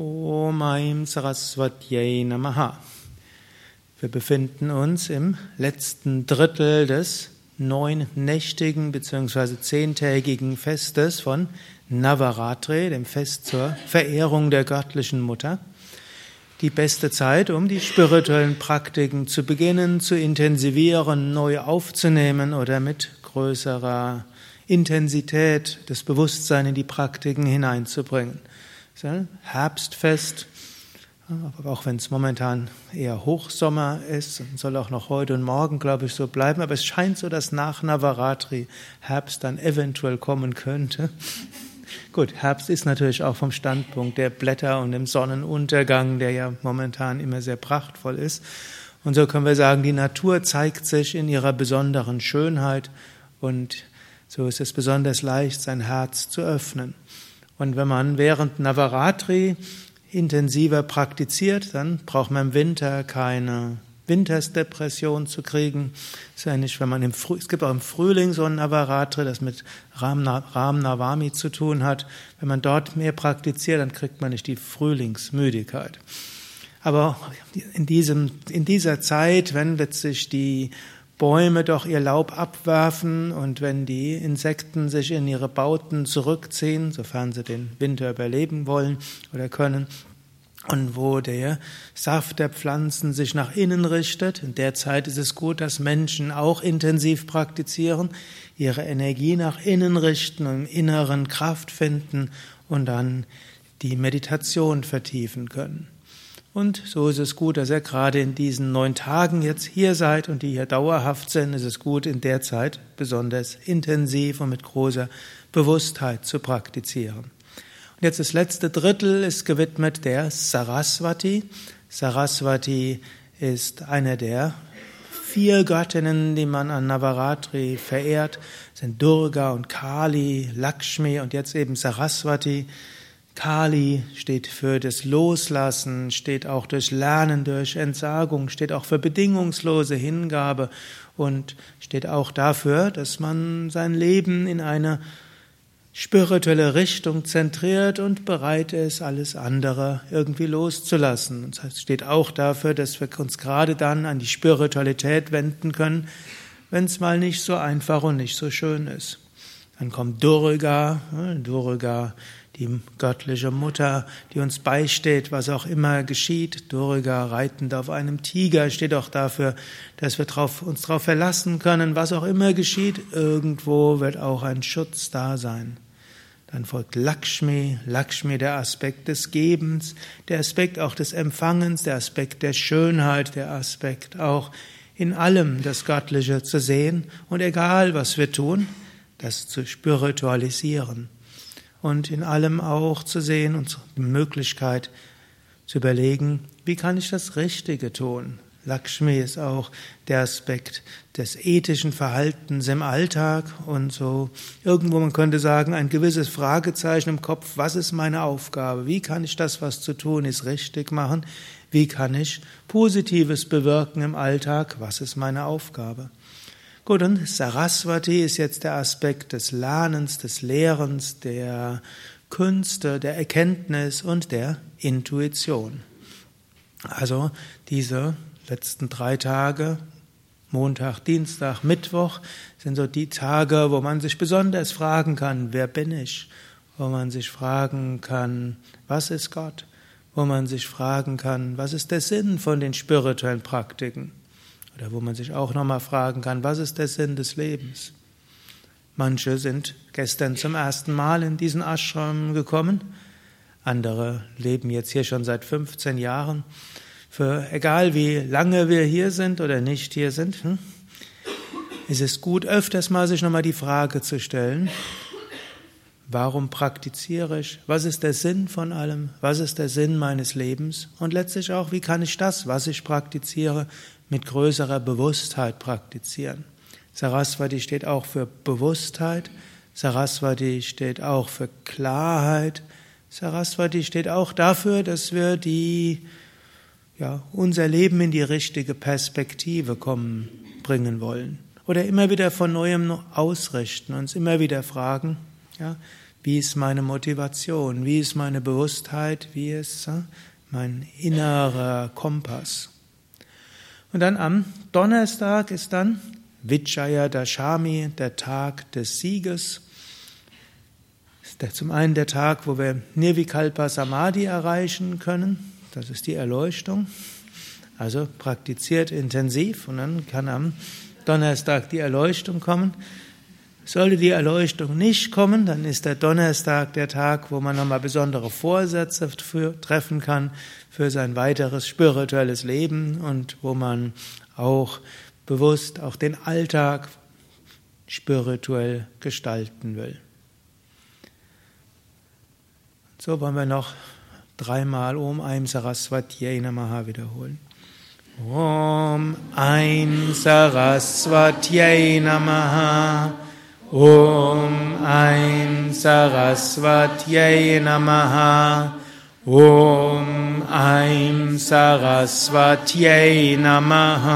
[0.00, 2.78] Om Aim Saraswatyai Namaha.
[4.00, 9.60] Wir befinden uns im letzten Drittel des neunnächtigen bzw.
[9.60, 11.48] zehntägigen Festes von
[11.90, 15.58] Navaratri, dem Fest zur Verehrung der göttlichen Mutter.
[16.62, 23.10] Die beste Zeit, um die spirituellen Praktiken zu beginnen, zu intensivieren, neu aufzunehmen oder mit
[23.20, 24.24] größerer
[24.66, 28.38] Intensität des Bewusstseins in die Praktiken hineinzubringen.
[29.42, 30.46] Herbstfest,
[31.56, 36.06] aber auch wenn es momentan eher Hochsommer ist, soll auch noch heute und morgen, glaube
[36.06, 36.60] ich, so bleiben.
[36.60, 38.66] Aber es scheint so, dass nach Navaratri
[38.98, 41.10] Herbst dann eventuell kommen könnte.
[42.12, 47.20] Gut, Herbst ist natürlich auch vom Standpunkt der Blätter und dem Sonnenuntergang, der ja momentan
[47.20, 48.44] immer sehr prachtvoll ist.
[49.04, 52.90] Und so können wir sagen, die Natur zeigt sich in ihrer besonderen Schönheit
[53.40, 53.84] und
[54.28, 56.94] so ist es besonders leicht, sein Herz zu öffnen.
[57.60, 59.54] Und wenn man während Navaratri
[60.10, 63.76] intensiver praktiziert, dann braucht man im Winter keine
[64.06, 65.92] Wintersdepression zu kriegen.
[66.34, 69.26] Ist ja nicht, wenn man im Früh, es gibt auch im Frühling so ein Navaratri,
[69.26, 69.62] das mit
[69.92, 72.06] Ram, Ram Navami zu tun hat.
[72.38, 75.98] Wenn man dort mehr praktiziert, dann kriegt man nicht die Frühlingsmüdigkeit.
[76.82, 77.20] Aber
[77.74, 80.70] in, diesem, in dieser Zeit, wenn letztlich die
[81.20, 87.32] Bäume doch ihr Laub abwerfen und wenn die Insekten sich in ihre Bauten zurückziehen, sofern
[87.32, 88.96] sie den Winter überleben wollen
[89.34, 89.86] oder können,
[90.68, 91.58] und wo der
[91.94, 94.42] Saft der Pflanzen sich nach innen richtet.
[94.42, 98.08] In der Zeit ist es gut, dass Menschen auch intensiv praktizieren,
[98.56, 102.30] ihre Energie nach innen richten und im Inneren Kraft finden
[102.66, 103.26] und dann
[103.82, 105.86] die Meditation vertiefen können.
[106.52, 110.28] Und so ist es gut, dass ihr gerade in diesen neun Tagen jetzt hier seid
[110.28, 111.54] und die hier dauerhaft sind.
[111.54, 115.08] Es ist gut, in der Zeit besonders intensiv und mit großer
[115.52, 117.18] Bewusstheit zu praktizieren.
[117.18, 121.44] Und jetzt das letzte Drittel ist gewidmet der Saraswati.
[121.88, 123.00] Saraswati
[123.38, 124.54] ist eine der
[125.30, 128.40] vier Göttinnen, die man an Navaratri verehrt,
[128.74, 132.66] sind Durga und Kali, Lakshmi und jetzt eben Saraswati.
[133.40, 139.94] Kali steht für das Loslassen, steht auch durch Lernen, durch Entsagung, steht auch für bedingungslose
[139.94, 140.68] Hingabe
[141.16, 145.00] und steht auch dafür, dass man sein Leben in eine
[145.94, 151.50] spirituelle Richtung zentriert und bereit ist, alles andere irgendwie loszulassen.
[151.62, 156.08] Das steht auch dafür, dass wir uns gerade dann an die Spiritualität wenden können,
[156.70, 159.18] wenn es mal nicht so einfach und nicht so schön ist.
[159.78, 161.00] Dann kommt Durga,
[161.42, 162.12] Durga
[162.56, 166.72] die göttliche Mutter, die uns beisteht, was auch immer geschieht.
[166.72, 169.54] Durga reitend auf einem Tiger steht auch dafür,
[169.96, 174.62] dass wir drauf, uns darauf verlassen können, was auch immer geschieht, irgendwo wird auch ein
[174.62, 175.78] Schutz da sein.
[176.48, 179.94] Dann folgt Lakshmi, Lakshmi der Aspekt des Gebens,
[180.28, 184.50] der Aspekt auch des Empfangens, der Aspekt der Schönheit, der Aspekt auch
[184.96, 188.66] in allem das Göttliche zu sehen und egal was wir tun,
[189.18, 191.08] das zu spiritualisieren
[191.82, 194.90] und in allem auch zu sehen und die Möglichkeit
[195.66, 198.38] zu überlegen, wie kann ich das Richtige tun?
[198.66, 199.70] Lakshmi ist auch
[200.08, 200.82] der Aspekt
[201.16, 204.30] des ethischen Verhaltens im Alltag und so
[204.64, 208.86] irgendwo man könnte sagen, ein gewisses Fragezeichen im Kopf, was ist meine Aufgabe?
[208.86, 211.24] Wie kann ich das, was zu tun ist, richtig machen?
[211.70, 214.76] Wie kann ich Positives bewirken im Alltag?
[214.78, 216.10] Was ist meine Aufgabe?
[216.86, 221.82] Gut, und Saraswati ist jetzt der Aspekt des Lernens, des Lehrens, der
[222.30, 225.82] Künste, der Erkenntnis und der Intuition.
[226.82, 227.30] Also
[227.68, 228.14] diese
[228.48, 229.78] letzten drei Tage,
[230.50, 232.20] Montag, Dienstag, Mittwoch,
[232.58, 236.30] sind so die Tage, wo man sich besonders fragen kann, wer bin ich?
[236.78, 238.56] Wo man sich fragen kann,
[238.88, 239.66] was ist Gott?
[240.14, 244.12] Wo man sich fragen kann, was ist der Sinn von den spirituellen Praktiken?
[244.76, 247.92] Oder wo man sich auch nochmal fragen kann, was ist der Sinn des Lebens?
[248.96, 252.80] Manche sind gestern zum ersten Mal in diesen Ashram gekommen,
[253.64, 256.44] andere leben jetzt hier schon seit 15 Jahren.
[257.10, 260.58] Für egal wie lange wir hier sind oder nicht hier sind, hm,
[261.88, 264.70] ist es gut, öfters mal sich nochmal die Frage zu stellen,
[266.08, 267.58] warum praktiziere ich?
[267.66, 269.10] Was ist der Sinn von allem?
[269.20, 270.88] Was ist der Sinn meines Lebens?
[270.98, 273.66] Und letztlich auch, wie kann ich das, was ich praktiziere,
[274.10, 276.44] mit größerer Bewusstheit praktizieren.
[276.92, 279.30] Saraswati steht auch für Bewusstheit,
[279.72, 282.62] Saraswati steht auch für Klarheit,
[283.08, 286.06] Saraswati steht auch dafür, dass wir die,
[286.98, 290.28] ja, unser Leben in die richtige Perspektive kommen,
[290.62, 291.38] bringen wollen.
[291.66, 295.16] Oder immer wieder von neuem ausrichten, uns immer wieder fragen,
[295.58, 295.76] ja,
[296.22, 297.86] Wie ist meine Motivation?
[297.86, 299.28] Wie ist meine Bewusstheit?
[299.32, 299.88] Wie ist
[300.50, 302.68] mein innerer Kompass?
[303.92, 306.00] Und dann am Donnerstag ist dann
[306.42, 309.62] Vijaya Dashami, der Tag des Sieges.
[311.52, 315.52] Zum einen der Tag, wo wir Nirvikalpa Samadhi erreichen können.
[315.72, 316.86] Das ist die Erleuchtung.
[317.78, 320.52] Also praktiziert intensiv und dann kann am
[321.06, 322.74] Donnerstag die Erleuchtung kommen.
[323.70, 328.28] Sollte die Erleuchtung nicht kommen, dann ist der Donnerstag der Tag, wo man nochmal besondere
[328.28, 330.32] Vorsätze für, treffen kann
[330.70, 333.92] für sein weiteres spirituelles Leben und wo man
[334.34, 334.80] auch
[335.24, 336.88] bewusst auch den Alltag
[337.86, 340.00] spirituell gestalten will.
[342.98, 343.74] So wollen wir noch
[344.36, 347.38] dreimal Om Aim Saraswati Namaha wiederholen.
[348.28, 353.29] Om Aim Saraswatyai Namaha
[353.74, 354.48] ॐ
[354.86, 358.16] ऐं सरस्वत्यै नमः।
[359.28, 360.04] ॐ
[360.52, 364.06] ऐं सरस्वत्यै नमः।